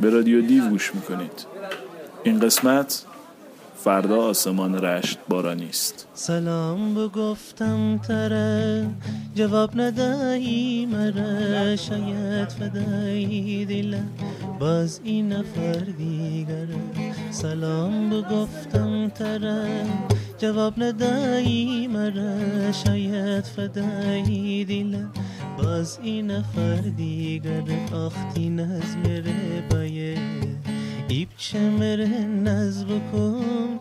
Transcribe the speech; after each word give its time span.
به 0.00 0.10
رادیو 0.10 0.40
دیو 0.42 0.68
گوش 0.68 0.94
می‌کنید. 0.94 1.46
این 2.22 2.40
قسمت 2.40 3.04
فردا 3.76 4.22
آسمان 4.22 4.74
رشت 4.84 5.18
بارانی 5.28 5.68
است 5.68 6.06
سلام 6.14 6.94
بگفتم 6.94 7.98
تره 7.98 8.86
جواب 9.34 9.80
ندهی 9.80 10.86
مره 10.86 11.76
شاید 11.76 12.48
فدایی 12.48 13.64
دل 13.64 13.98
باز 14.58 15.00
این 15.04 15.32
نفر 15.32 15.72
دیگره 15.72 16.76
سلام 17.30 18.10
بگفتم 18.10 19.08
تره 19.08 19.86
جواب 20.38 20.82
ندهی 20.82 21.88
مره 21.88 22.72
شاید 22.72 23.44
فدایی 23.44 24.64
دل. 24.64 24.96
باز 25.58 25.98
این 26.02 26.30
نفر 26.30 26.74
دیگره 26.74 27.94
آختی 27.94 28.48
نزمره 28.48 29.62
بایه 29.70 30.18
ایب 31.08 31.28
چمره 31.36 32.26
نز 32.26 32.84
بکن 32.84 33.78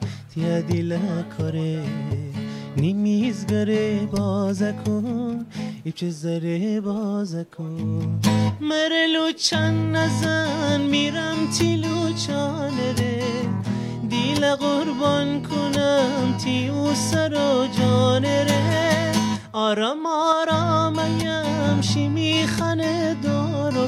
کاره 1.37 1.81
نیمیزگره 2.77 4.05
بازه 4.05 4.75
کن 4.85 5.45
ایب 5.83 5.95
چه 5.95 6.09
زره 6.09 6.81
بازه 6.81 7.43
کن. 7.57 8.19
مره 8.61 9.07
لوچن 9.13 9.91
نزن 9.91 10.81
میرم 10.81 11.37
تی 11.57 11.75
لوچانه 11.75 12.93
ره. 12.93 13.23
دیل 14.09 14.55
قربان 14.55 15.41
کنم 15.43 16.37
تی 16.43 16.67
او 16.67 16.93
سر 16.93 17.33
و 17.33 17.67
جانه 17.79 18.43
ره. 18.43 19.11
آرام 19.53 20.05
آرام 20.05 20.99
ایم. 20.99 21.56
شی 21.97 22.07
میخنه 22.07 23.15
دارو 23.23 23.87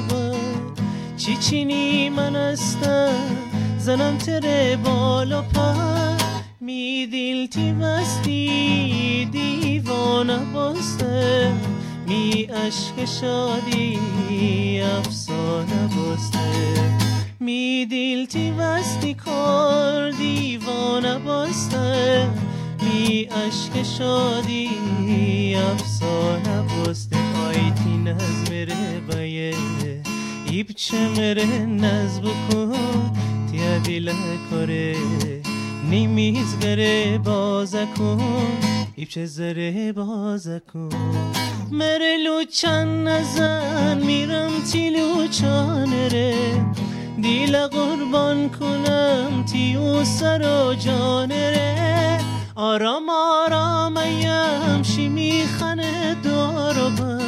چی 1.16 1.36
چینی 1.36 2.10
من 2.10 2.36
استم 2.36 3.36
زنم 3.78 4.16
تره 4.18 4.76
بالا 4.84 5.42
پر 5.42 6.16
می 6.60 7.06
دیل 7.06 7.46
تی 7.46 7.72
مستی 7.72 9.28
دیوانه 9.32 10.38
باسته. 10.54 11.52
می 12.06 12.42
عشق 12.42 13.04
شادی 13.04 13.98
افسانه 14.80 15.88
باسته. 15.96 16.48
می 17.40 18.26
تی 18.30 18.50
مستی 18.50 19.14
کار 19.14 20.10
دیوانه 20.10 21.18
باسته. 21.18 22.28
می 22.82 23.22
عشق 23.22 23.82
شادی 23.82 24.70
افسانه 25.54 26.62
باسته. 26.62 27.29
ایب 30.50 30.72
چمره 30.72 31.66
نز 31.66 32.20
بکن 32.20 32.72
تیا 33.52 33.78
دیل 33.78 34.12
کاره 34.50 34.96
نیمیزگره 35.90 37.18
بازه 37.18 37.86
کن 37.98 38.46
ایب 38.96 39.08
چه 39.08 39.26
زره 39.26 39.92
بازه 39.92 40.62
کن. 40.72 40.88
مره 41.72 42.16
لوچن 42.24 43.08
نزن 43.08 43.98
میرم 43.98 44.50
تی 44.72 44.90
لوچانه 44.90 46.08
ره. 46.08 46.64
دیل 47.22 47.56
قربان 47.56 48.48
کنم 48.48 49.44
تی 49.52 49.74
او 49.74 50.04
سر 50.04 50.70
و 50.70 50.74
جانه 50.74 51.50
ره. 51.50 52.20
آرام 52.54 53.08
آرام 53.10 53.96
ایم 53.96 54.82
شی 54.82 55.08
میخنه 55.08 56.16
دارو 56.24 56.90
بر. 56.90 57.19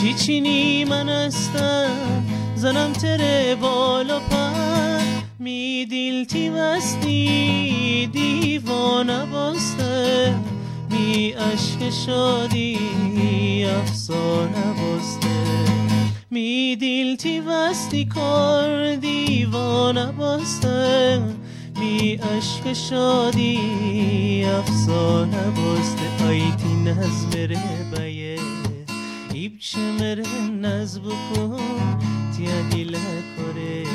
چی 0.00 0.14
چینی 0.14 0.84
من 0.84 1.08
استم 1.08 2.24
زنم 2.54 2.92
تره 2.92 3.54
بالا 3.54 4.18
پر. 4.18 5.00
می 5.38 5.86
دیل 5.90 6.24
تی 6.24 6.48
مستی 6.50 8.06
دیوانه 8.12 9.26
باسته. 9.26 10.34
می 10.90 11.30
عشق 11.30 11.90
شادی 11.90 12.78
افسانه 13.64 14.72
باسته. 14.80 15.28
می 16.30 16.76
دیل 16.76 17.16
تی 17.16 17.40
مستی 17.40 18.04
کار 18.04 18.94
دیوانه 18.96 20.12
باسته. 20.12 21.22
می 21.80 22.14
عشق 22.14 22.72
شادی 22.72 24.44
افسانه 24.44 25.50
باسته. 25.50 26.24
آیتی 26.26 26.74
نزمره 26.84 27.77
تیا 32.38 32.68
دیل 32.70 32.96
کره 33.36 33.86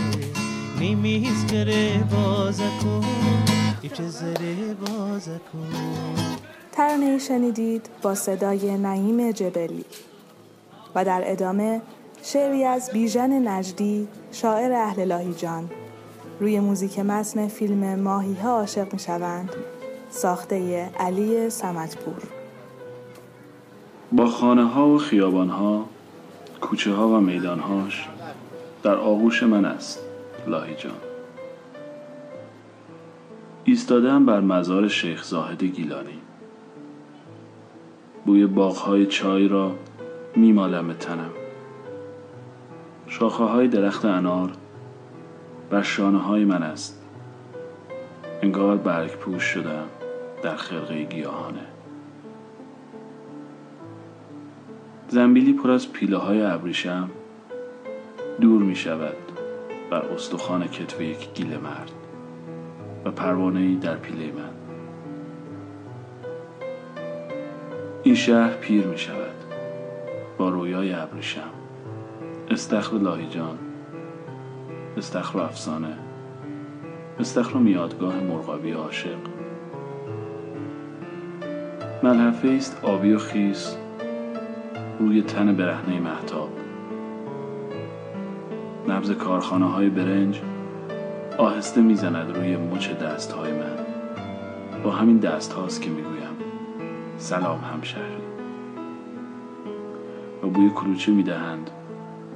نیمیز 0.80 1.46
گره 1.52 2.04
بازه 2.04 2.64
کن 2.84 3.04
ایب 3.82 3.94
چه 3.94 4.08
زره 4.08 4.74
بازه 4.74 5.40
کن. 5.54 5.68
ترانه 6.72 7.18
شنیدید 7.18 7.90
با 8.02 8.16
صدای 8.16 8.78
نعیم 8.78 9.32
جبلی 9.32 9.86
و 10.96 11.06
در 11.06 11.22
ادامه 11.26 11.82
شعری 12.24 12.64
از 12.64 12.90
بیژن 12.94 13.48
نجدی 13.48 14.08
شاعر 14.32 14.72
اهل 14.72 15.06
لاهیجان 15.06 15.72
روی 16.40 16.60
موزیک 16.60 17.00
متن 17.00 17.48
فیلم 17.48 18.00
ماهی 18.00 18.34
ها 18.34 18.60
عاشق 18.60 18.94
می 18.94 19.00
شوند 19.00 19.50
ساخته 20.10 20.90
علی 21.00 21.50
سمتپور. 21.50 22.43
با 24.16 24.26
خانه 24.26 24.64
ها 24.64 24.88
و 24.88 24.98
خیابان 24.98 25.50
ها 25.50 25.86
کوچه 26.62 26.94
ها 26.94 27.08
و 27.08 27.20
میدان 27.20 27.60
هاش 27.60 28.08
در 28.84 28.96
آغوش 28.96 29.44
من 29.44 29.66
است 29.66 30.00
لاهیجان 30.48 30.94
ایستادم 33.64 34.26
بر 34.26 34.40
مزار 34.40 34.88
شیخ 34.88 35.24
زاهد 35.24 35.64
گیلانی. 35.64 36.20
بوی 38.26 38.46
باغهای 38.46 39.06
چای 39.06 39.48
را 39.48 39.76
میمالم 40.36 40.88
به 40.88 40.94
تنم. 40.94 41.32
شاخه 43.08 43.44
های 43.44 43.68
درخت 43.68 44.06
انار 44.06 44.52
بر 45.70 45.82
شانه 45.82 46.20
های 46.20 46.46
من 46.46 46.64
است. 46.64 47.02
انگار 48.42 48.78
برگ 48.78 49.12
پوش 49.12 49.44
شدم 49.44 49.86
در 50.44 50.56
خرقه 50.56 51.04
گیاهانه. 51.04 51.73
زنبیلی 55.14 55.54
پر 55.54 55.72
از 55.72 55.92
پیله 55.92 56.18
های 56.18 56.42
ابریشم 56.42 57.10
دور 58.42 58.64
می 58.64 58.76
شود 58.76 59.16
بر 59.92 60.02
استخوان 60.02 60.68
کتف 60.68 61.02
یک 61.02 61.34
گیل 61.34 61.58
مرد 61.58 61.92
و 63.06 63.12
پروانه 63.12 63.76
در 63.76 63.96
پیله 63.96 64.32
من. 64.32 64.50
این 68.04 68.16
شهر 68.16 68.54
پیر 68.54 68.86
می 68.86 68.98
شود 68.98 69.36
با 70.38 70.50
رویای 70.50 70.94
ابریشم. 70.94 71.50
استخر 72.52 72.98
لاهیجان 72.98 73.58
استخر 74.98 75.40
افسانه 75.40 75.98
استخر 77.20 77.58
میادگاه 77.58 78.20
مرغابی 78.20 78.72
عاشق. 78.72 79.18
ملحفه 82.04 82.48
است 82.48 82.80
آبی 82.84 83.14
و 83.14 83.18
خیس 83.18 83.78
روی 85.00 85.22
تن 85.22 85.56
برهنه 85.56 86.00
محتاب 86.00 86.50
نبز 88.88 89.12
کارخانه 89.12 89.66
های 89.66 89.90
برنج 89.90 90.42
آهسته 91.38 91.82
می‌زند 91.82 92.38
روی 92.38 92.58
مچ 92.58 92.90
دست 92.90 93.32
های 93.32 93.52
من. 93.52 93.78
با 94.84 94.92
همین 94.92 95.18
دست 95.18 95.54
هاست 95.54 95.82
که 95.82 95.90
می‌گویم 95.90 96.38
سلام 97.18 97.60
همشهری 97.60 98.24
و 100.44 100.48
بوی 100.48 100.70
کلوچه 100.70 101.12
می‌دهند 101.12 101.70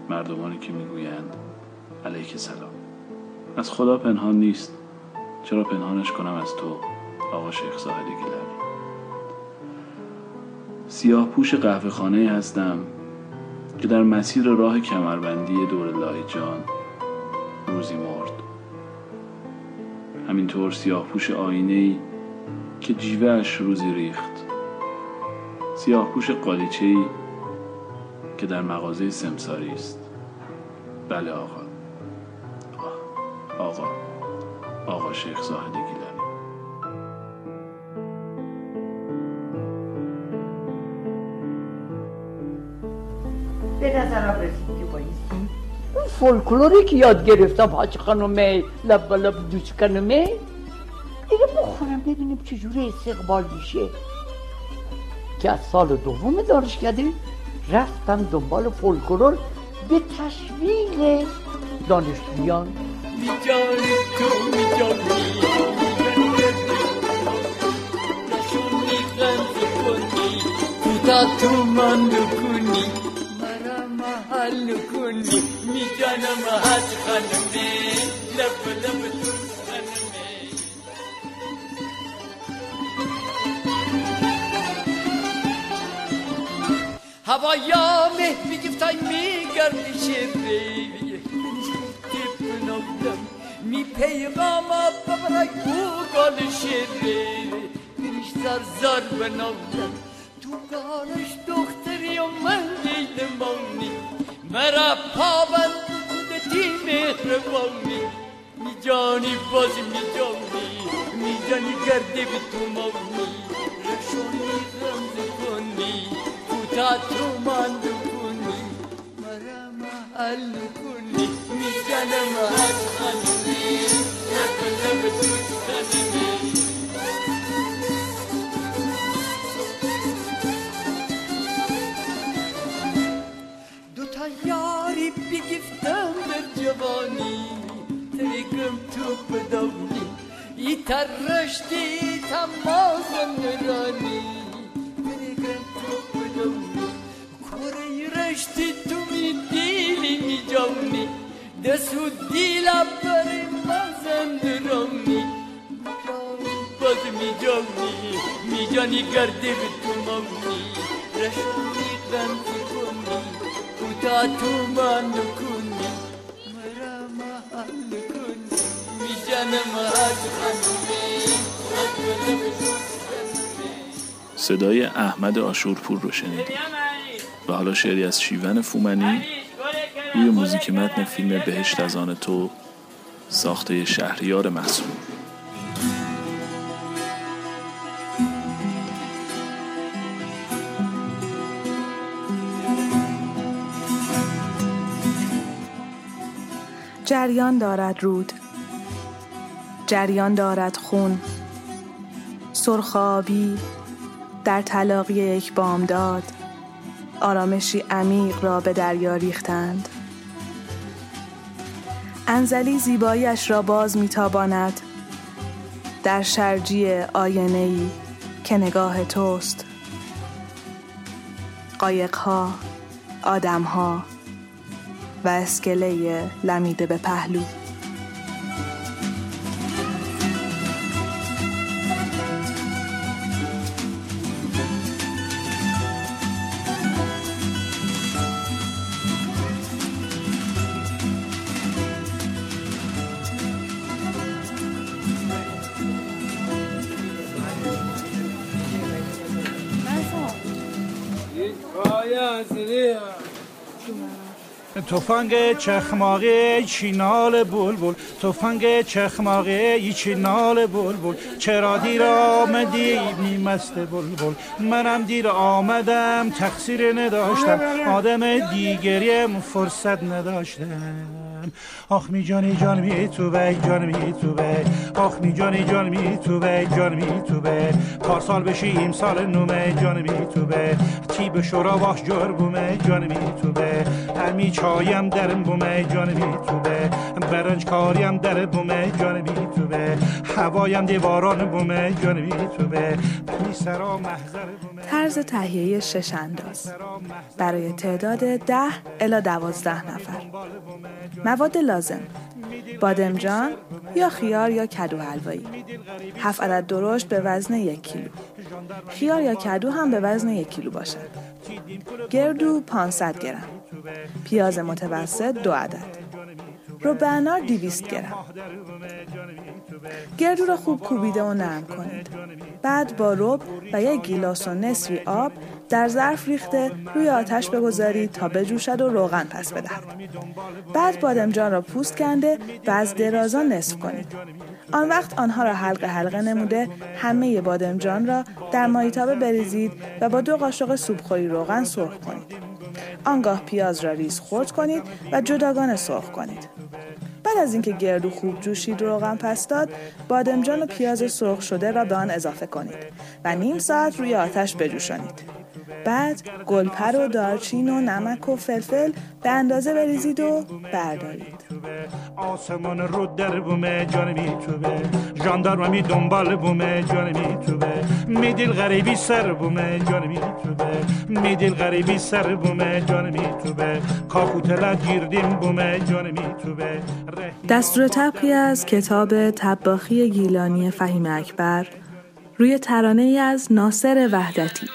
مردمانی 0.10 0.58
که 0.58 0.74
می‌گویند 0.74 1.36
علیک 2.06 2.38
سلام. 2.38 2.70
از 3.58 3.72
خدا 3.72 3.98
پنهان 3.98 4.36
نیست. 4.36 4.78
چرا 5.44 5.64
پنهانش 5.64 6.12
کنم 6.12 6.34
از 6.34 6.56
تو 6.56 6.78
آقا 7.34 7.52
شیخ 7.52 7.78
زاهد 7.78 8.06
گیلانی؟ 8.06 8.77
سیاه 10.90 11.28
پوش 11.28 11.56
قهوه 11.56 11.90
خانه 11.90 12.30
هستم 12.30 12.80
که 13.80 13.88
در 13.88 14.04
مسیر 14.04 14.44
راه 14.44 14.80
کمربندی 14.80 15.66
دور 15.66 15.98
لاهیجان 15.98 16.64
روزی 17.68 17.96
مرد. 17.96 18.32
همینطور 20.30 20.72
سیاه 20.72 21.04
پوش 21.04 21.32
آینه 21.32 21.74
ای 21.74 21.96
که 22.82 22.94
جیوهش 22.94 23.56
روزی 23.56 23.94
ریخت. 23.94 24.46
سیاه 25.76 26.12
پوش 26.12 26.32
قالیچه 26.32 26.86
ای 26.86 27.06
که 28.38 28.46
در 28.46 28.62
مغازه 28.62 29.10
سمساری 29.10 29.70
است. 29.70 30.00
بله 31.10 31.32
آقا. 31.32 31.62
آقا. 33.60 33.88
آقا 34.88 35.14
شیخ 35.14 35.42
زاهد 35.42 35.87
به 43.90 44.00
نظرم 44.00 44.42
رسید 44.42 44.80
که 44.80 44.86
بایستی. 44.86 45.50
اون 45.96 46.08
فولکلوری 46.20 46.86
که 46.86 46.96
یاد 46.96 47.26
گرفتم 47.26 47.70
حاج 47.70 47.98
خانومه 47.98 48.64
لب 48.84 49.14
لب 49.14 49.50
دوست 49.50 49.80
خانومه 49.80 50.26
دیگه 51.30 51.46
بخورم 51.58 52.00
ببینیم 52.00 52.40
چجوری 52.46 52.88
استقبال 52.88 53.44
میشه. 53.56 53.80
که 55.42 55.52
از 55.52 55.60
سال 55.72 55.88
دوم 55.88 56.42
دانشکده 56.42 57.04
رفتم 57.72 58.28
دنبال 58.32 58.70
فولکلور 58.70 59.38
به 59.90 60.00
تشویق 60.00 61.26
دانشجویان. 61.90 62.68
تو 71.40 71.50
من. 71.50 72.10
کنی 72.10 72.62
مرا 72.62 73.07
محل 74.48 74.78
کنی 74.94 75.44
میجانم 75.64 76.44
حج 76.64 76.90
خانمه 77.06 77.94
لب 78.38 78.64
لب 78.84 79.12
تو 79.12 79.32
خانمه. 79.66 80.28
هوایا 87.26 88.12
مه 88.18 88.36
میگفتای 88.50 88.96
میگردی 88.96 90.00
شبه 90.00 90.88
می 93.64 93.84
پیغام 93.84 94.64
ببرای 95.08 95.48
او 95.48 96.04
گل 96.16 96.50
شبه 96.50 97.28
میش 97.98 98.32
زر 98.44 98.60
زر 98.82 99.00
بنودم 99.00 99.94
تو 100.42 100.50
گانش 100.72 101.32
دختری 101.48 102.20
و 102.20 102.28
من 102.28 102.64
دیدمانی 102.84 103.92
مرا 104.52 104.96
پابند 105.16 105.74
بودتی 106.10 106.70
مهربانی. 106.86 108.02
می 108.58 108.82
جانی 108.82 109.36
بازی 109.52 109.82
می 109.82 110.04
جانی 110.18 110.80
می 111.16 111.38
جانی 111.50 111.74
گرده 111.86 112.26
به 112.26 112.40
تو 112.52 112.66
مانی 112.74 113.28
رشونی 113.86 114.50
رمز 114.82 115.16
کنی 115.40 116.08
کوتا 116.50 116.98
تو 116.98 117.40
من 117.46 117.82
کنی 117.82 118.60
مرا 119.22 119.72
محل 119.82 120.52
کنی. 120.52 121.28
می 121.50 121.72
جانم 121.90 122.36
خانمی 123.00 123.78
لب 124.32 124.60
لب 124.84 125.22
تو 125.22 125.28
یاری 125.72 126.07
ترشتی 140.88 142.22
تماز 142.30 143.12
نرانی 143.40 144.22
تریکم 145.04 145.64
تو 145.80 146.20
بدونی 146.20 146.88
کوری 147.44 148.08
رشتی 148.08 148.74
تو 148.90 148.96
می 149.12 149.34
دیلی 149.50 150.18
می 150.18 150.40
جونی 150.50 151.10
دسو 151.64 152.10
دیلا 152.32 152.84
بری 153.04 153.42
مازن 153.66 154.38
درونی 154.38 155.24
باز 156.82 157.04
می 157.20 157.32
جونی 157.42 158.18
می 158.50 158.76
جانی 158.76 159.04
گرده 159.04 159.54
به 159.60 159.68
تو 159.84 159.94
مونی 160.02 160.62
رشونی 161.16 161.90
غمزی 162.12 162.62
کنی. 162.70 163.98
تا 164.02 164.22
تو 164.22 164.52
من 164.76 165.12
کنی. 165.12 165.88
مرا 166.54 167.08
محل 167.20 167.90
کنی. 167.90 168.58
میجنم 169.00 169.72
صدای 174.48 174.84
احمد 174.84 175.40
آشورپور 175.40 176.00
رو 176.02 176.12
شنیدید 176.12 176.58
و 177.50 177.54
حالا 177.54 177.74
شعری 177.74 178.04
از 178.04 178.22
شیون 178.22 178.62
فومنی 178.62 179.22
روی 180.16 180.30
موزیک 180.30 180.70
متن 180.70 181.04
فیلم 181.04 181.44
بهشت 181.46 181.80
از 181.80 181.96
آن 181.96 182.16
تو 182.16 182.50
ساخته 183.30 183.86
شهریار 183.86 184.50
محصول 184.50 184.88
جریان 197.06 197.58
دارد 197.58 198.04
رود. 198.04 198.34
جریان 199.88 200.36
دارد 200.36 200.78
خون. 200.78 201.22
سرخابی 202.54 203.58
در 204.48 204.62
طلاقی 204.62 205.14
یک 205.14 205.54
بامداد 205.54 206.24
آرامشی 207.22 207.84
عمیق 207.90 208.44
را 208.44 208.60
به 208.60 208.74
دریا 208.74 209.16
ریختند. 209.16 209.90
انزلی 212.28 212.80
زیباییش 212.80 213.52
را 213.52 213.62
باز 213.62 213.98
میتاباند. 213.98 214.82
در 216.04 216.22
شرجی 216.22 216.94
آینه 217.14 217.90
که 218.44 218.58
نگاه 218.58 219.06
توست. 219.06 219.66
قایقها 221.80 222.54
آدمها 223.24 224.04
و 225.24 225.28
اسکله 225.28 226.24
لمیده 226.44 226.86
به 226.86 226.98
پهلو. 226.98 227.42
تفنگ 254.90 255.58
چخماقی 255.58 256.64
چینال 256.64 257.44
بلبل؟ 257.44 257.94
تفنگ 258.22 258.82
چخماقی 258.82 259.94
چینال 259.94 260.66
بلبل؟ 260.66 261.14
چرا 261.40 261.78
دیر 261.78 262.04
آمدی 262.04 263.00
میمست 263.20 263.74
بلبل؟ 263.76 264.34
منم 264.60 265.04
دیر 265.04 265.28
آمدم 265.28 266.30
تقصیر 266.30 267.00
نداشتم. 267.00 267.60
آدم 267.96 268.50
دیگریم 268.50 269.40
فرصت 269.40 270.04
نداشتم. 270.04 271.27
آخ 271.90 272.10
می 272.10 272.24
جانی 272.24 272.56
جان 272.56 272.80
می 272.80 273.08
تو 273.08 273.30
بی 273.30 273.56
جان 273.66 273.86
می 273.86 274.14
تو 274.14 274.36
آخ 274.96 275.22
می 275.22 275.34
جانی 275.34 275.64
جان 275.64 275.90
می 275.90 276.18
تو 276.18 276.40
بی 276.40 276.66
جان 276.76 276.96
می 276.96 277.22
تو 277.28 277.42
بی. 277.42 277.50
پارسال 278.00 278.44
بشیم 278.44 278.92
سال 278.92 279.26
نومه 279.26 279.74
جان 279.82 280.02
می 280.02 280.26
تو 280.34 280.46
بی. 280.46 280.76
تی 281.10 281.30
به 281.30 281.42
شورا 281.42 281.78
باش 281.78 282.04
جور 282.04 282.32
بومه 282.32 282.78
جان 282.78 283.02
می 283.02 283.34
تو 283.42 283.52
بی. 283.52 283.62
همی 284.20 284.52
چایم 284.52 285.10
درم 285.10 285.44
بومه 285.44 285.84
جان 285.84 286.14
می 286.14 286.38
تو 286.48 286.58
برنج 287.32 287.66
کاریم 287.66 288.18
در 288.18 288.46
بومه 288.46 288.92
جان 289.00 289.22
می 289.22 289.47
تو 289.58 289.66
بی 289.66 289.76
هوایم 290.36 290.86
دیواران 290.86 291.46
بومه 291.46 291.94
جان 292.04 292.20
می 292.20 292.30
تو 292.30 292.64
بی 292.68 293.54
سرا 293.54 293.98
محضر 293.98 294.46
طرز 294.92 295.20
تهیه 295.20 295.80
شش 295.80 296.14
انداز 296.14 296.72
برای 297.38 297.74
تعداد 297.74 298.38
ده 298.38 298.70
الا 299.00 299.20
دوازده 299.20 299.92
نفر. 299.92 300.22
مواد 301.26 301.58
لازم. 301.58 302.00
بادمجان 302.82 303.52
یا 303.96 304.10
خیار 304.10 304.50
یا 304.50 304.66
کدو 304.66 304.98
حلوایی. 304.98 305.48
هفت 306.20 306.44
عدد 306.44 306.68
درشت 306.68 307.08
به 307.08 307.20
وزن 307.20 307.54
یک 307.54 307.84
کیلو. 307.84 308.10
خیار 308.88 309.22
یا 309.22 309.36
کدو 309.36 309.72
هم 309.72 309.92
به 309.92 310.00
وزن 310.00 310.30
یک 310.30 310.50
کیلو 310.50 310.72
باشد 310.72 311.10
گردو 312.10 312.62
500 312.62 313.20
گرم. 313.20 313.44
پیاز 314.24 314.60
متوسط 314.60 315.34
دو 315.34 315.52
عدد. 315.52 316.07
رب 316.82 317.04
انار 317.04 317.40
200 317.40 317.88
گرم. 317.88 318.26
گردو 320.18 320.46
را 320.46 320.58
خوب 320.58 320.80
کوبیده 320.80 321.24
و 321.24 321.34
نرم 321.34 321.64
کنید. 321.64 322.10
بعد 322.62 322.98
با 322.98 323.14
رب 323.14 323.42
و 323.74 323.82
یک 323.82 324.02
گیلاس 324.02 324.48
و 324.48 324.54
نصفی 324.54 325.00
آب 325.06 325.32
در 325.70 325.88
ظرف 325.88 326.28
ریخته 326.28 326.72
روی 326.96 327.10
آتش 327.10 327.50
بگذارید 327.50 328.12
تا 328.12 328.28
بجوشد 328.28 328.82
و 328.82 328.90
روغن 328.90 329.24
پس 329.24 329.54
بدهد. 329.54 329.84
بعد 330.74 331.00
بادمجان 331.00 331.52
را 331.52 331.62
پوست 331.62 331.98
کنده 331.98 332.38
و 332.68 332.72
از 332.72 332.96
درازان 332.96 333.54
نصف 333.54 333.80
کنید. 333.80 334.08
آن 334.72 334.90
وقت 334.90 335.20
آنها 335.20 335.44
را 335.44 335.54
حلقه 335.54 335.88
حلقه 335.88 336.22
نموده 336.22 336.68
همه 336.98 337.42
بادمجان 337.42 338.08
را 338.08 338.24
در 338.52 338.68
مایتابه 338.68 339.16
بریزید 339.16 339.72
و 340.02 340.10
با 340.10 340.22
دو 340.22 340.38
قاشق 340.38 340.76
سوپخوری 340.76 341.28
روغن 341.28 341.64
سرخ 341.64 341.98
کنید. 341.98 342.57
آنگاه 343.06 343.42
پیاز 343.46 343.80
را 343.80 343.92
ریز 343.92 344.20
خورد 344.20 344.52
کنید 344.52 344.84
و 345.12 345.22
جداگانه 345.22 345.76
سرخ 345.76 346.12
کنید. 346.12 346.50
بعد 347.24 347.38
از 347.38 347.54
اینکه 347.54 347.72
گردو 347.72 348.10
خوب 348.10 348.40
جوشید 348.40 348.82
روغن 348.82 349.16
پس 349.16 349.48
داد 349.48 349.70
بادمجان 350.08 350.64
و 350.64 350.66
پیاز 350.66 351.12
سرخ 351.12 351.42
شده 351.42 351.72
را 351.72 351.86
به 351.86 351.96
آن 351.96 352.12
اضافه 352.12 352.46
کنید 352.46 352.78
و 353.26 353.36
نیم 353.36 353.60
ساعت 353.60 354.00
روی 354.00 354.16
آتش 354.16 354.56
بجوشانید 354.56 355.22
بعد 355.86 356.22
گلپر 356.46 356.96
و 356.96 357.08
دارچین 357.08 357.70
و 357.70 357.82
نمک 357.82 358.30
و 358.30 358.36
فلفل 358.36 358.92
به 359.24 359.30
اندازه 359.30 359.74
بریزید 359.74 360.20
و 360.20 360.46
بردارید 360.74 361.47
آسمان 362.16 362.80
رو 362.80 363.06
در 363.06 363.40
بومه 363.40 363.86
جان 363.86 364.08
می 364.08 364.30
توبه 364.46 364.82
جاندارم 365.24 365.72
می 365.72 365.82
دنبال 365.82 366.36
بومه 366.36 366.84
جان 366.84 367.08
می 367.08 367.38
توبه 367.46 367.74
می 368.08 368.34
دل 368.34 368.54
غریبی 368.54 368.96
سر 368.96 369.34
بومه 369.34 369.80
جان 369.80 370.08
می 370.08 370.16
توبه 370.16 371.22
می 371.22 371.36
دل 371.36 371.54
غریبی 371.54 371.98
سر 371.98 372.36
بومه 372.36 372.82
جان 372.82 373.10
می 373.10 373.28
توبه 373.44 373.82
کاکوتلا 374.10 374.76
گیردیم 374.76 375.30
بومه 375.30 375.80
جان 375.80 376.06
می 376.06 376.36
توبه 376.44 376.82
دستور 377.50 377.88
تبخی 377.88 378.32
از 378.32 378.66
کتاب 378.66 379.32
تباخی 379.32 380.10
گیلانی 380.10 380.72
فهیم 380.72 381.06
اکبر 381.06 381.68
روی 382.38 382.60
ترانه 382.60 383.02
ای 383.02 383.18
از 383.18 383.52
ناصر 383.52 384.10
وحدتی. 384.12 384.68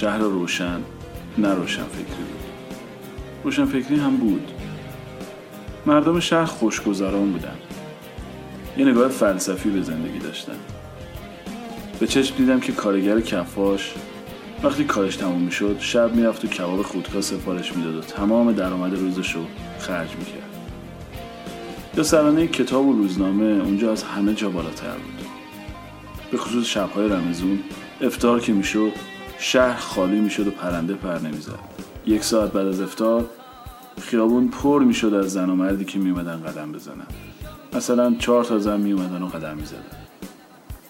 شهر 0.00 0.18
روشن 0.18 0.80
نه 1.38 1.54
روشن 1.54 1.82
فکری 1.82 2.04
بود. 2.04 2.40
روشن 3.44 3.64
فکری 3.64 3.96
هم 3.96 4.16
بود. 4.16 4.50
مردم 5.86 6.20
شهر 6.20 6.44
خوشگذران 6.44 7.32
بودن. 7.32 7.56
یه 8.78 8.84
نگاه 8.84 9.08
فلسفی 9.08 9.70
به 9.70 9.82
زندگی 9.82 10.18
داشتن. 10.18 10.56
به 12.00 12.06
چشم 12.06 12.36
دیدم 12.36 12.60
که 12.60 12.72
کارگر 12.72 13.20
کفاش 13.20 13.94
وقتی 14.62 14.84
کارش 14.84 15.16
تموم 15.16 15.42
می‌شد 15.42 15.76
شب 15.80 16.14
می‌رفت 16.14 16.44
و 16.44 16.48
کباب 16.48 16.82
خودکار 16.82 17.20
سفارش 17.20 17.76
می‌داد 17.76 17.96
و 17.96 18.00
تمام 18.00 18.52
درآمد 18.52 18.94
روزش 18.94 19.34
رو 19.34 19.42
خرج 19.78 20.08
می‌کرد. 20.18 20.50
یا 21.96 22.02
سرانه 22.02 22.46
کتاب 22.46 22.86
و 22.86 22.92
روزنامه 22.92 23.44
اونجا 23.44 23.92
از 23.92 24.02
همه 24.02 24.34
جا 24.34 24.48
بالاتر 24.48 24.92
بود. 24.92 25.26
به 26.30 26.36
خصوص 26.36 26.66
شبهای 26.66 27.08
رمزون 27.08 27.58
افتار 28.00 28.40
که 28.40 28.52
می‌شد 28.52 28.92
شهر 29.42 29.76
خالی 29.76 30.20
می‌شد 30.20 30.46
و 30.46 30.50
پرنده 30.50 30.94
پر 30.94 31.18
نمی‌زد. 31.18 31.58
یک 32.06 32.24
ساعت 32.24 32.52
بعد 32.52 32.66
از 32.66 32.80
افتار 32.80 33.24
خیابون 34.00 34.48
پر 34.48 34.82
می‌شد 34.82 35.14
از 35.14 35.32
زن 35.32 35.50
و 35.50 35.54
مردی 35.54 35.84
که 35.84 35.98
میومدن 35.98 36.42
قدم 36.42 36.72
بزنن. 36.72 37.06
مثلا 37.72 38.14
چهار 38.18 38.44
تا 38.44 38.58
زن 38.58 38.80
میومدن 38.80 39.22
و 39.22 39.26
قدم 39.26 39.56
می‌زدن. 39.56 39.78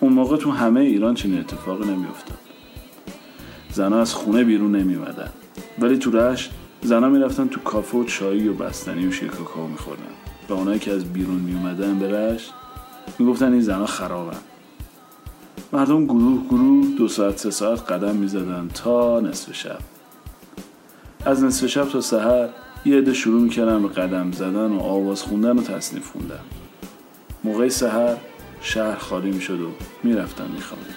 اون 0.01 0.13
موقع 0.13 0.37
تو 0.37 0.51
همه 0.51 0.81
ایران 0.81 1.15
چنین 1.15 1.41
اتفاقی 1.41 1.89
نمیافتاد. 1.89 2.39
زنها 3.73 4.01
از 4.01 4.15
خونه 4.15 4.45
بیرون 4.45 4.77
نمیومدن 4.77 5.31
ولی 5.79 5.99
تو 5.99 6.11
رشت 6.11 6.51
زنها 6.83 7.09
می‌رفتن 7.09 7.49
تو 7.49 7.61
کافه 7.61 7.99
و 7.99 8.05
چایی 8.05 8.49
و 8.49 8.55
بستنی 8.55 9.07
و 9.07 9.13
شیر 9.13 9.29
کاکائو 9.29 9.67
میخوردن. 9.67 10.03
و 10.49 10.53
اونایی 10.53 10.79
که 10.79 10.93
از 10.93 11.05
بیرون 11.13 11.41
میومدن 11.41 11.99
به 11.99 12.11
رشت 12.11 12.53
می‌گفتن 13.19 13.53
این 13.53 13.63
زنها 13.63 13.87
خرابن. 13.87 14.39
مردم 15.73 16.05
گروه 16.05 16.47
گروه 16.49 16.87
دو 16.99 17.09
ساعت 17.09 17.39
سه 17.39 17.51
ساعت 17.51 17.93
قدم 17.93 18.17
می‌زدن 18.17 18.69
تا 18.75 19.21
نصف 19.21 19.53
شب. 19.53 19.79
از 21.25 21.45
نصف 21.45 21.67
شب 21.67 21.89
تا 21.89 22.01
سحر 22.01 22.49
یه 22.85 22.99
عده 22.99 23.15
شروع 23.15 23.43
می‌کردن 23.43 23.83
به 23.83 23.89
قدم 23.89 24.33
زدن 24.33 24.67
و 24.67 24.81
آواز 24.81 25.23
خوندن 25.23 25.59
و 25.59 25.63
تصنیف 25.63 26.11
خوندن. 26.11 26.41
موقع 27.45 27.69
سحر 27.69 28.17
شهر 28.61 28.97
خالی 28.97 29.31
می‌شد 29.31 29.61
و 29.61 29.69
می‌رفتن 30.03 30.51
میخوابیدن 30.51 30.95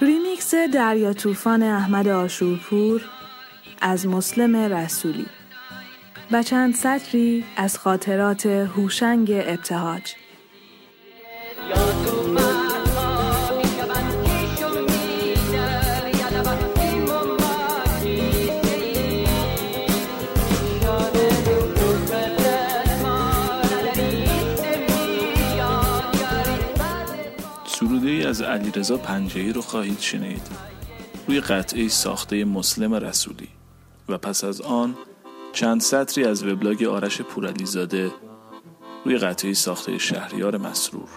ریمیکس 0.00 0.54
دریا 0.54 1.12
طوفان 1.12 1.62
احمد 1.62 2.08
آشورپور 2.08 3.02
از 3.80 4.06
مسلم 4.06 4.56
رسولی 4.56 5.26
و 6.30 6.42
چند 6.42 6.74
سطری 6.74 7.44
از 7.56 7.78
خاطرات 7.78 8.46
هوشنگ 8.46 9.30
ابتهاج. 9.30 10.14
سروده 27.66 28.10
ای 28.10 28.24
از 28.24 28.42
علیرضا 28.42 28.96
پنجهی 28.96 29.52
رو 29.52 29.62
خواهید 29.62 30.00
شنید. 30.00 30.42
روی 31.26 31.40
قطعه 31.40 31.88
ساخته 31.88 32.44
مسلم 32.44 32.94
رسولی. 32.94 33.57
و 34.08 34.18
پس 34.18 34.44
از 34.44 34.60
آن 34.60 34.94
چند 35.52 35.80
سطری 35.80 36.24
از 36.24 36.44
وبلاگ 36.44 36.84
آرش 36.84 37.22
پورعلیزاده 37.22 38.10
روی 39.04 39.18
قطعه 39.18 39.52
ساخته 39.52 39.98
شهریار 39.98 40.56
مسرور. 40.56 41.08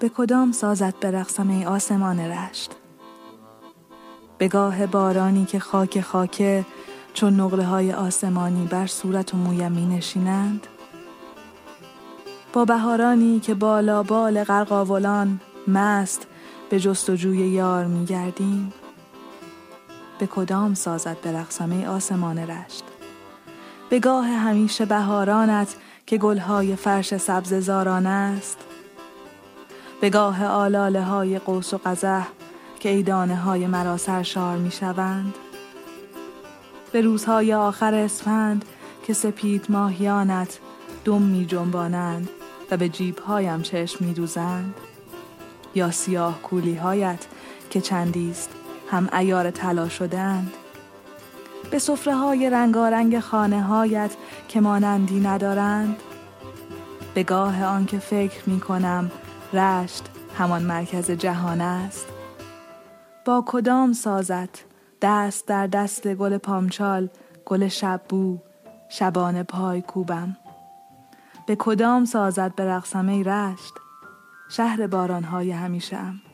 به 0.00 0.08
کدام 0.08 0.52
سازت 0.52 1.00
برقصم 1.00 1.50
ای 1.50 1.64
آسمان 1.64 2.20
رشت؟ 2.20 2.72
به 4.38 4.48
گاه 4.48 4.86
بارانی 4.86 5.44
که 5.44 5.58
خاک 5.58 6.00
خاکه 6.00 6.64
چون 7.14 7.40
نقله 7.40 7.64
های 7.64 7.92
آسمانی 7.92 8.66
بر 8.66 8.86
صورت 8.86 9.34
و 9.34 9.36
مویم 9.36 9.72
می 9.72 9.86
نشینند؟ 9.86 10.66
با 12.56 12.64
بهارانی 12.64 13.40
که 13.40 13.54
بالا 13.54 14.02
بال 14.02 14.44
غرقاولان 14.44 15.40
مست 15.68 16.26
به 16.70 16.80
جستجوی 16.80 17.38
یار 17.38 17.84
می 17.84 18.04
گردیم. 18.04 18.72
به 20.18 20.26
کدام 20.26 20.74
سازد 20.74 21.16
برقصم 21.22 21.82
آسمان 21.82 22.38
رشت؟ 22.38 22.84
به 23.90 23.98
گاه 23.98 24.26
همیشه 24.26 24.84
بهارانت 24.84 25.76
که 26.06 26.18
گلهای 26.18 26.76
فرش 26.76 27.16
سبز 27.16 27.54
زاران 27.54 28.06
است. 28.06 28.58
به 30.00 30.10
گاه 30.10 30.46
آلاله 30.46 31.02
های 31.02 31.38
قوس 31.38 31.74
و 31.74 31.80
قزح 31.84 32.26
که 32.80 32.88
ایدانه 32.88 33.36
های 33.36 33.66
مرا 33.66 33.96
سرشار 33.96 34.56
می 34.56 34.70
شوند. 34.70 35.34
به 36.92 37.00
روزهای 37.00 37.54
آخر 37.54 37.94
اسفند 37.94 38.64
که 39.06 39.12
سپید 39.12 39.66
ماهیانت 39.68 40.58
دم 41.04 41.22
می 41.22 41.46
جنبانند. 41.46 42.28
و 42.70 42.76
به 42.76 42.88
جیبهایم 42.88 43.62
چشم 43.62 44.04
می 44.04 44.12
دوزند 44.12 44.74
یا 45.74 45.90
سیاه 45.90 46.42
کولی 46.42 46.74
هایت 46.74 47.26
که 47.70 47.80
چندیست 47.80 48.50
هم 48.90 49.08
ایار 49.12 49.50
طلا 49.50 49.88
شدند. 49.88 50.52
به 51.70 51.78
صفره 51.78 52.14
های 52.14 52.50
رنگارنگ 52.50 53.18
خانه 53.18 53.62
هایت 53.62 54.10
که 54.48 54.60
مانندی 54.60 55.20
ندارند. 55.20 55.96
به 57.14 57.22
گاه 57.22 57.64
آنکه 57.64 57.98
فکر 57.98 58.50
می 58.50 58.60
کنم 58.60 59.10
رشت 59.52 60.04
همان 60.38 60.62
مرکز 60.62 61.10
جهان 61.10 61.60
است. 61.60 62.06
با 63.24 63.44
کدام 63.46 63.92
سازت 63.92 64.64
دست 65.02 65.46
در 65.48 65.66
دست 65.66 66.14
گل 66.14 66.38
پامچال 66.38 67.08
گل 67.44 67.68
شببو 67.68 68.38
شبان 68.88 69.42
پای 69.42 69.82
کوبم؟ 69.82 70.36
به 71.46 71.56
کدام 71.56 72.04
سازت 72.04 72.54
به 72.54 72.64
رقصمه 72.64 73.22
رشت؟ 73.22 73.74
شهر 74.48 74.86
بارانهای 74.86 75.50
همیشه 75.50 75.96
ام. 75.96 76.25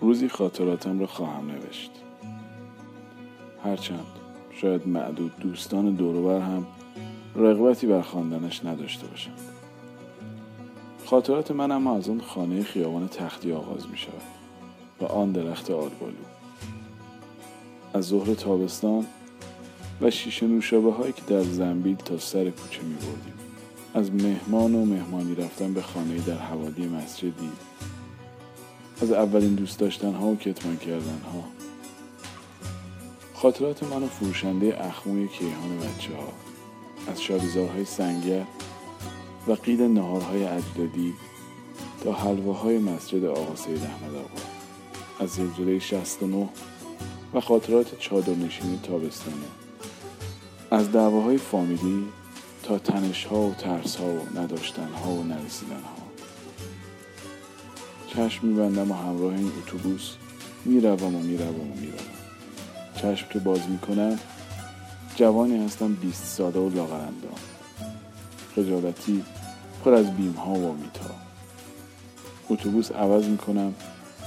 روزی 0.00 0.28
خاطراتم 0.28 0.98
را 0.98 1.06
خواهم 1.06 1.50
نوشت. 1.50 1.90
هرچند 3.64 4.06
شاید 4.50 4.88
معدود 4.88 5.38
دوستان 5.40 5.94
دوروبر 5.94 6.40
هم 6.40 6.66
رغبتی 7.36 7.86
بر 7.86 8.02
خواندنش 8.02 8.64
نداشته 8.64 9.06
باشند. 9.06 9.40
خاطرات 11.06 11.50
من 11.50 11.70
اما 11.70 11.96
از 11.96 12.08
آن 12.08 12.20
خانه 12.20 12.62
خیابان 12.62 13.08
تختی 13.08 13.52
آغاز 13.52 13.88
می 13.90 13.98
شود 13.98 14.22
و 15.00 15.04
آن 15.04 15.32
درخت 15.32 15.70
آلبالو 15.70 16.14
از 17.94 18.04
ظهر 18.04 18.34
تابستان 18.34 19.06
و 20.00 20.10
شیشه 20.10 20.46
نوشابه 20.46 20.92
هایی 20.92 21.12
که 21.12 21.22
در 21.28 21.42
زنبیل 21.42 21.96
تا 21.96 22.18
سر 22.18 22.50
کوچه 22.50 22.82
می 22.82 22.94
بردیم. 22.94 23.34
از 23.94 24.12
مهمان 24.12 24.74
و 24.74 24.84
مهمانی 24.84 25.34
رفتن 25.34 25.74
به 25.74 25.82
خانه 25.82 26.18
در 26.18 26.38
حوالی 26.38 26.86
مسجدی 26.86 27.50
از 29.02 29.12
اولین 29.12 29.54
دوست 29.54 29.78
داشتن 29.78 30.14
ها 30.14 30.26
و 30.26 30.36
کتمان 30.36 30.76
کردن 30.76 31.20
ها 31.32 31.44
خاطرات 33.34 33.82
من 33.82 34.02
و 34.02 34.06
فروشنده 34.06 34.84
اخموی 34.84 35.28
کیهان 35.28 35.78
بچه 35.78 36.16
ها 36.16 36.32
از 37.12 37.22
شاریزارهای 37.22 37.84
سنگر 37.84 38.44
و 39.48 39.52
قید 39.52 39.82
نهارهای 39.82 40.44
اجدادی 40.44 41.14
تا 42.04 42.12
حلواهای 42.12 42.78
مسجد 42.78 43.24
آقا 43.24 43.56
سید 43.56 43.82
احمد 43.84 44.14
آقا 44.14 44.42
از 45.20 45.30
زلزله 45.30 45.78
69 45.78 46.48
و 47.34 47.40
خاطرات 47.40 47.98
چادرنشینی 47.98 48.80
تابستانه. 48.82 49.36
از 50.70 50.92
دعواهای 50.92 51.38
فامیلی 51.38 52.04
تا 52.62 52.78
تنش 52.78 53.24
ها 53.24 53.40
و 53.40 53.54
ترس 53.54 53.96
ها 53.96 54.06
و 54.06 54.38
نداشتن 54.38 54.88
ها 55.04 55.10
و 55.10 55.22
نرسیدن 55.22 55.82
ها 55.82 56.05
چشم 58.16 58.46
میبندم 58.46 58.90
و 58.90 58.94
همراه 58.94 59.34
این 59.34 59.52
اتوبوس 59.58 60.14
می‌روم 60.64 61.14
و 61.14 61.20
می‌روم 61.20 61.72
و 61.72 61.74
می‌روم. 61.80 62.06
چشم 62.96 63.26
که 63.28 63.38
باز 63.38 63.60
می‌کنم 63.68 64.18
جوانی 65.16 65.64
هستم 65.64 65.94
بیست 65.94 66.24
ساله 66.24 66.60
و 66.60 66.70
لاغرندام 66.74 67.38
خجالتی 68.56 69.24
پر 69.84 69.94
از 69.94 70.16
بیم 70.16 70.32
ها 70.32 70.52
و 70.52 70.74
میتا. 70.74 71.14
اتوبوس 72.50 72.92
عوض 72.92 73.24
می‌کنم 73.24 73.74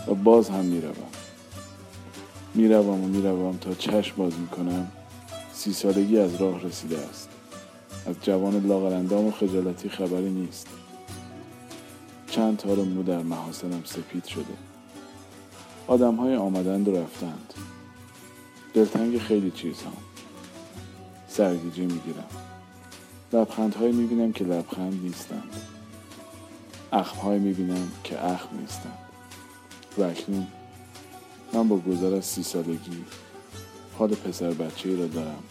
و 0.08 0.13
باز 0.13 0.49
هم 0.49 0.65
می‌روم. 0.65 0.93
می‌روم 2.56 3.04
و 3.04 3.08
می‌روم 3.08 3.58
تا 3.58 3.73
چشم 3.73 4.15
باز 4.17 4.34
می‌کنم. 4.39 4.91
سی 5.54 5.73
سالگی 5.73 6.19
از 6.19 6.36
راه 6.36 6.63
رسیده 6.63 6.97
است. 7.10 7.30
از 8.08 8.15
جوان 8.21 8.67
لاغرندام 8.67 9.28
و 9.28 9.32
خجالتی 9.32 9.89
خبری 9.89 10.30
نیست. 10.30 10.67
چند 12.31 12.57
تار 12.57 12.77
مو 12.77 13.03
در 13.03 13.21
محاسنم 13.21 13.81
سپید 13.85 14.25
شده. 14.25 14.53
آدم 15.87 16.15
های 16.15 16.35
آمدند 16.35 16.87
و 16.87 16.95
رفتند. 16.95 17.53
دلتنگ 18.73 19.17
خیلی 19.17 19.51
چیزها. 19.51 19.91
سرگیجه 21.27 21.81
می‌گیرم. 21.81 22.27
لبخندهایی 23.33 23.91
می‌بینم 23.91 24.31
که 24.31 24.43
لبخند 24.43 25.03
نیستند. 25.03 25.55
اخمهایی 26.91 27.39
می‌بینم 27.39 27.91
که 28.03 28.25
اخم 28.25 28.49
نیستند. 28.59 28.97
و 29.97 30.03
اکنون 30.03 30.47
من 31.53 31.67
با 31.67 31.77
گذر 31.77 32.15
از 32.15 32.25
سی 32.25 32.43
سالگی 32.43 33.05
حال 33.97 34.09
پسر 34.09 34.51
بچه 34.51 34.95
را 34.95 35.07
دارم 35.07 35.43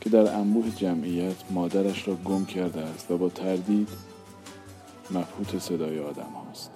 که 0.00 0.10
در 0.10 0.34
انبوه 0.34 0.70
جمعیت 0.76 1.36
مادرش 1.50 2.08
را 2.08 2.14
گم 2.14 2.44
کرده 2.44 2.80
است 2.80 3.10
و 3.10 3.18
با 3.18 3.28
تردید 3.28 3.88
مبهوت 5.10 5.58
صدای 5.58 6.00
آدم 6.00 6.32
هاست. 6.46 6.70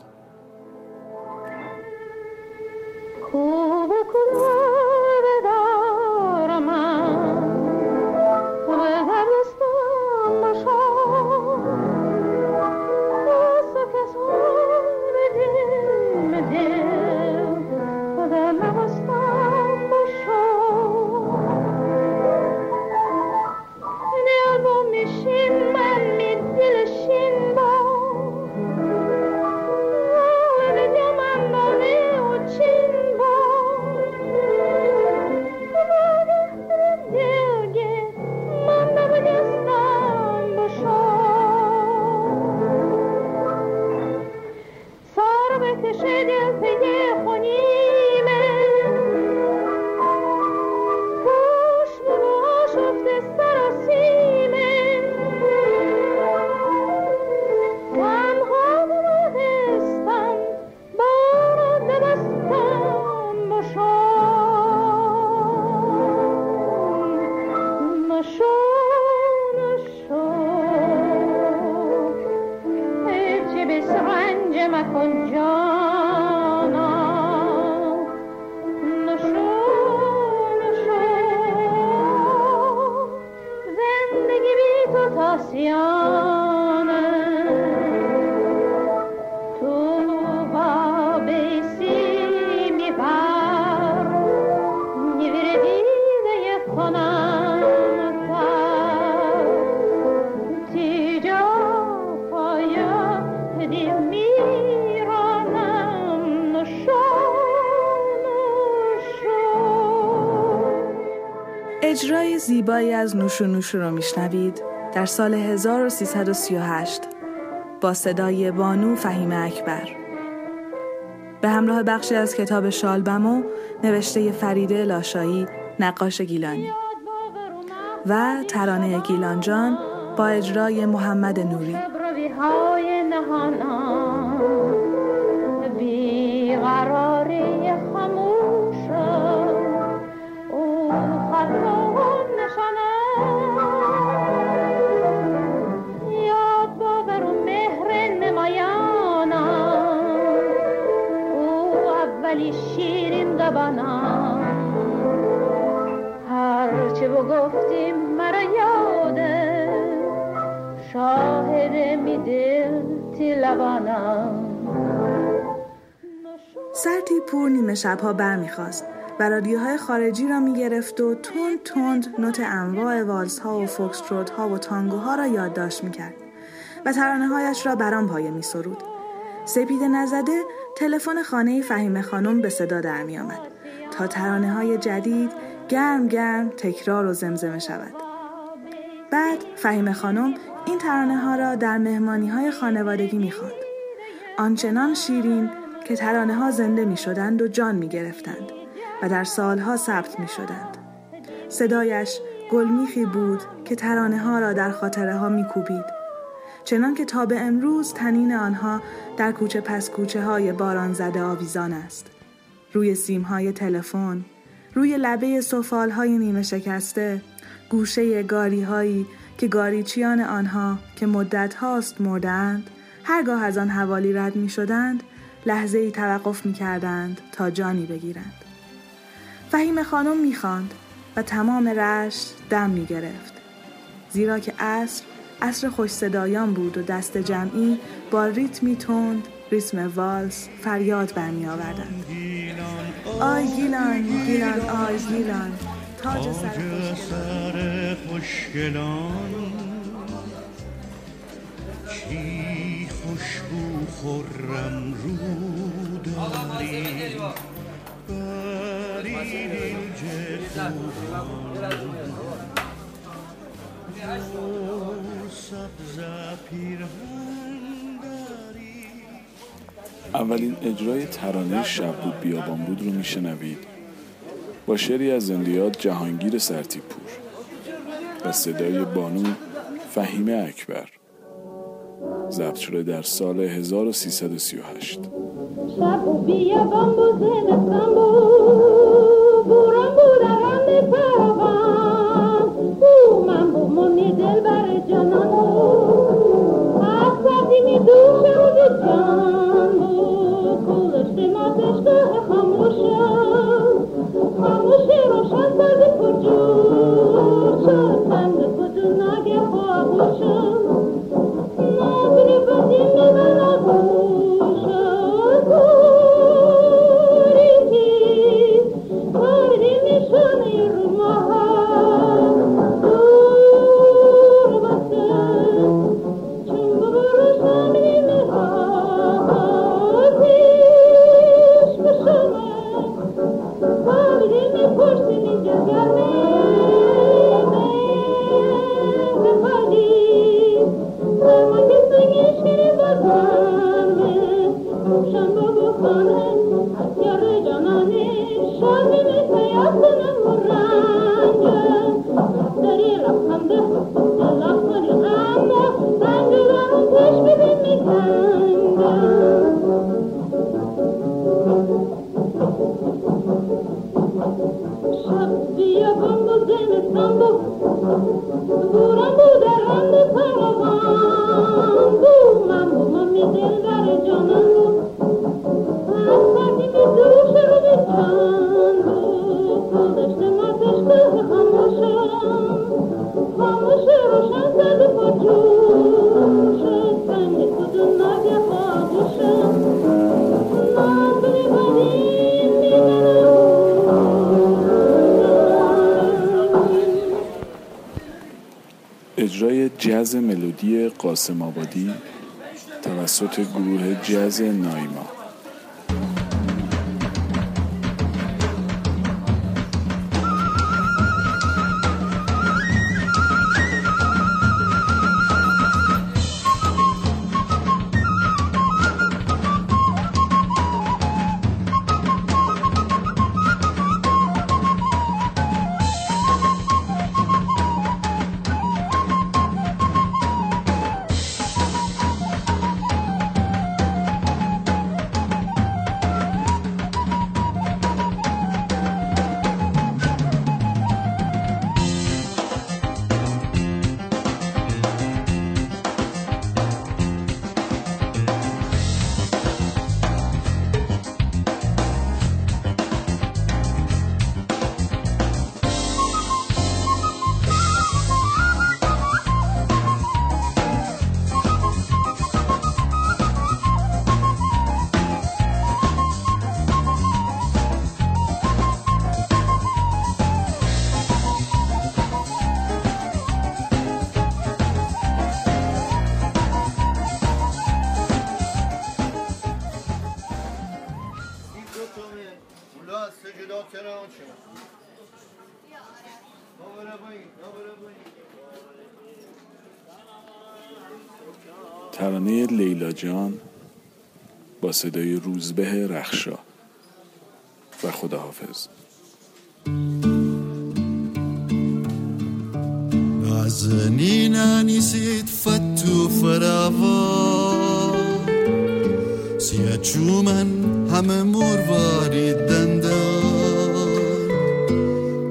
از 113.09 113.17
نوشو 113.17 113.47
نوشو 113.47 113.79
رو 113.79 113.91
میشنوید 113.91 114.63
در 114.95 115.07
سال 115.07 115.35
1338 115.35 117.03
با 117.81 117.95
صدای 117.95 118.51
بانو 118.51 118.97
فهیم 118.97 119.33
اکبر. 119.33 119.89
به 121.41 121.49
همراه 121.49 121.83
بخشی 121.83 122.15
از 122.15 122.35
کتاب 122.35 122.71
شالبمو 122.71 123.43
نوشته 123.85 124.33
فریده 124.33 124.85
لاشایی 124.85 125.47
نقاش 125.81 126.21
گیلانی 126.21 126.71
و 128.07 128.37
ترانه 128.49 129.01
گیلانجان 129.01 129.79
با 130.17 130.27
اجرای 130.27 130.87
محمد 130.87 131.41
نوری. 131.41 131.77
ولی 152.39 152.53
شیرین 152.53 153.37
دبانم 153.37 154.41
هر 156.31 156.91
چه 156.91 157.09
بگفتیم 157.09 157.97
مرا 157.97 158.43
یاده 158.43 159.69
شاهد 160.93 162.01
می 162.01 162.19
دل 162.19 163.45
لبانم 163.45 164.45
سرتی 166.73 167.21
پور 167.21 167.51
نیمه 167.51 167.75
شبها 167.75 168.13
برمیخواست 168.13 168.85
و 169.21 169.29
رادیوهای 169.29 169.77
خارجی 169.77 170.29
را 170.29 170.41
می‌گرفت 170.41 171.01
و 171.01 171.15
تند 171.15 171.63
تند 171.65 172.15
نوت 172.19 172.41
انواع 172.41 173.03
والز 173.03 173.39
ها 173.39 173.59
و 173.59 173.67
فوکستروت 173.67 174.31
ها 174.31 174.49
و 174.49 174.59
تانگوها 174.59 175.15
را 175.15 175.27
یادداشت 175.27 175.85
می‌کرد 175.85 176.15
و 176.87 176.93
ترانه 176.93 177.27
هایش 177.27 177.67
را 177.67 177.75
برام 177.75 178.09
پایه 178.09 178.31
می 178.31 178.43
سرود. 178.43 178.83
سپید 179.45 179.83
نزده 179.83 180.43
تلفن 180.79 181.23
خانه 181.23 181.63
فهیم 181.63 182.03
خانم 182.03 182.41
به 182.41 182.49
صدا 182.49 182.81
در 182.81 183.03
می 183.03 183.19
آمد 183.19 183.39
تا 183.91 184.07
ترانه 184.07 184.53
های 184.53 184.79
جدید 184.79 185.31
گرم 185.69 186.09
گرم 186.09 186.49
تکرار 186.49 187.07
و 187.07 187.13
زمزمه 187.13 187.59
شود. 187.59 187.93
بعد 189.11 189.39
فهیم 189.57 189.93
خانم 189.93 190.35
این 190.67 190.79
ترانه 190.79 191.17
ها 191.17 191.35
را 191.35 191.55
در 191.55 191.79
مهمانی 191.79 192.29
های 192.29 192.51
خانوادگی 192.51 193.19
می 193.19 193.31
خواند. 193.31 193.53
آنچنان 194.39 194.95
شیرین 194.95 195.51
که 195.85 195.97
ترانه 195.97 196.35
ها 196.35 196.51
زنده 196.51 196.85
می 196.85 196.97
شدند 196.97 197.43
و 197.43 197.49
جان 197.49 197.75
می 197.75 197.89
گرفتند 197.89 198.53
و 199.03 199.09
در 199.09 199.25
سالها 199.25 199.77
ثبت 199.77 200.21
می 200.21 200.29
شدند. 200.29 200.77
صدایش 201.49 202.21
گلمیخی 202.51 203.05
بود 203.05 203.41
که 203.65 203.75
ترانه 203.75 204.19
ها 204.19 204.39
را 204.39 204.53
در 204.53 204.71
خاطره 204.71 205.17
ها 205.17 205.29
می 205.29 205.45
کوبید 205.45 205.98
چنان 206.69 206.95
که 206.95 207.05
تا 207.05 207.27
به 207.27 207.41
امروز 207.41 207.93
تنین 207.93 208.33
آنها 208.33 208.83
در 209.17 209.33
کوچه 209.33 209.61
پس 209.61 209.91
کوچه 209.91 210.23
های 210.23 210.53
باران 210.53 210.93
زده 210.93 211.23
آویزان 211.23 211.73
است. 211.73 212.07
روی 212.73 212.95
سیم 212.95 213.23
های 213.23 213.53
تلفن، 213.53 214.25
روی 214.75 214.97
لبه 214.97 215.41
سفال 215.41 215.91
های 215.91 216.19
نیمه 216.19 216.43
شکسته، 216.43 217.23
گوشه 217.71 218.23
گاری 218.23 218.63
هایی 218.63 219.07
که 219.39 219.49
گاریچیان 219.49 220.21
آنها 220.21 220.79
که 220.97 221.07
مدت 221.07 221.55
هاست 221.55 222.01
مردند، 222.01 222.71
هرگاه 223.05 223.45
از 223.45 223.59
آن 223.59 223.69
حوالی 223.69 224.13
رد 224.13 224.37
می 224.37 224.49
شدند، 224.49 225.03
لحظه 225.47 225.79
ای 225.79 225.91
توقف 225.91 226.47
می 226.47 226.53
کردند 226.53 227.21
تا 227.33 227.51
جانی 227.51 227.87
بگیرند. 227.87 228.45
فهیم 229.51 229.83
خانم 229.83 230.17
می 230.17 230.35
خاند 230.35 230.75
و 231.17 231.23
تمام 231.23 231.69
رشت 231.69 232.35
دم 232.51 232.71
می 232.71 232.87
گرفت. 232.87 233.35
زیرا 234.11 234.39
که 234.39 234.55
اصر 235.43 235.69
خوش 235.69 235.91
صدایان 235.91 236.55
بود 236.55 236.79
و 236.79 236.83
دست 236.83 237.19
جمعی 237.19 237.79
با 238.11 238.27
ریتمی 238.27 238.77
تند 238.77 239.29
ریتم 239.51 239.91
والس 239.97 240.49
فریاد 240.61 241.15
برمی 241.15 241.47
آوردند 241.47 242.05
آی 243.21 243.47
گیلان 243.47 244.03
گیلان 244.27 244.61
آی 244.61 244.99
گیلان 244.99 245.53
تاج 246.03 246.23
سر 246.33 247.97
خوشگلان. 248.09 249.13
کی 251.89 252.89
خوشبو 252.89 253.87
خورم 253.87 254.95
رو 254.95 255.17
داری 255.99 256.79
بری 259.19 259.69
اولین 270.15 270.57
اجرای 270.63 271.07
ترانه 271.07 271.65
شب 271.65 271.93
بود 271.93 272.21
بیابان 272.21 272.59
بود 272.59 272.83
رو 272.83 272.91
میشنوید. 272.91 273.59
با 274.67 274.77
شعری 274.77 275.11
از 275.11 275.27
زندیات 275.27 275.79
جهانگیر 275.81 276.39
سرتیپور 276.39 277.03
و 278.25 278.33
صدای 278.33 278.85
بانو 278.85 279.25
فهیم 279.91 280.29
اکبر. 280.29 280.89
ضبط 282.31 282.55
شده 282.55 282.83
در 282.83 283.03
سال 283.03 283.41
1338 283.41 285.01
شب 285.77 286.09
و 286.09 286.23
بیابان 286.23 286.97
بود 286.97 287.19
زمستان 287.19 287.95
بود. 287.95 289.45
بوران 289.45 289.95
بود 289.95 290.19
منی 293.79 294.13
دل 294.13 294.41
بر 294.41 294.81
جانان 294.89 295.29
سردی 297.25 297.61
می 297.65 297.79
دوشه 297.79 298.35
و 298.41 298.51
جان 298.59 299.75
کلشت 300.67 301.19
ما 301.33 301.49
دشگاه 301.49 302.13
خاموشم 302.29 303.87
خاموش 304.41 304.87
روشن 305.11 305.51
سردی 305.59 305.91
پر 305.99 306.13
جور 306.23 307.59
شد. 307.65 308.09
کدو 308.59 308.87
ناگه 308.97 309.41
خواهوشم 309.51 310.48
Durando, 367.79 369.27
derrando, 369.39 369.99
caravan, 370.13 371.91
tu 372.03 372.15
mamma, 372.49 372.83
mamma, 372.91 373.03
mi 373.05 373.23
del 373.33 373.57
vare, 373.63 373.95
ملودی 400.63 400.89
قاسم 400.89 401.43
آبادی 401.43 401.95
توسط 402.83 403.41
گروه 403.41 403.95
جز 404.03 404.41
نایما. 404.43 405.18
جان 492.99 493.35
با 494.61 494.73
صدای 494.73 495.15
روزبه 495.15 495.87
رخشا 495.87 496.39
و 497.85 497.91
خداحافظ. 497.91 498.67
نازنين 503.23 504.37
نسيت 504.37 505.29
فتو 505.29 506.09
فراوا. 506.09 507.97
سيا 509.39 509.77
چومن 509.77 510.49
همه 510.91 511.23
مرواری 511.23 512.35
دندان 512.35 513.89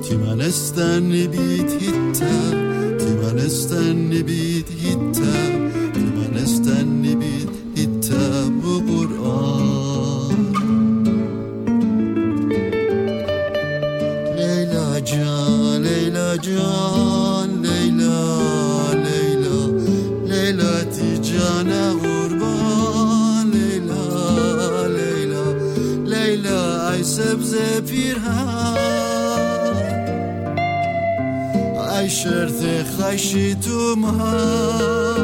تیمنستن 0.01 1.09
بید 1.09 1.71
هیتا 1.81 2.35
تیمنستن 2.97 4.09
بید 4.09 4.67
هیتا 4.69 5.33
تیمنستن 5.93 7.01
بید 7.01 7.06
جان 16.57 17.49
لیلا 17.61 18.93
لیلا 18.93 19.57
لیلا 20.29 20.73
تی 20.95 21.09
جان 21.29 21.69
قربان 22.03 23.51
لیلا 23.51 24.87
لیلا 24.95 25.45
لیلا 26.13 26.61
ای 26.91 27.03
سبز 27.03 27.55
پیرهن 27.89 28.77
ای 31.97 32.09
شرط 32.09 32.61
خیشی 32.97 33.55
تو 33.55 33.95
من 33.95 35.16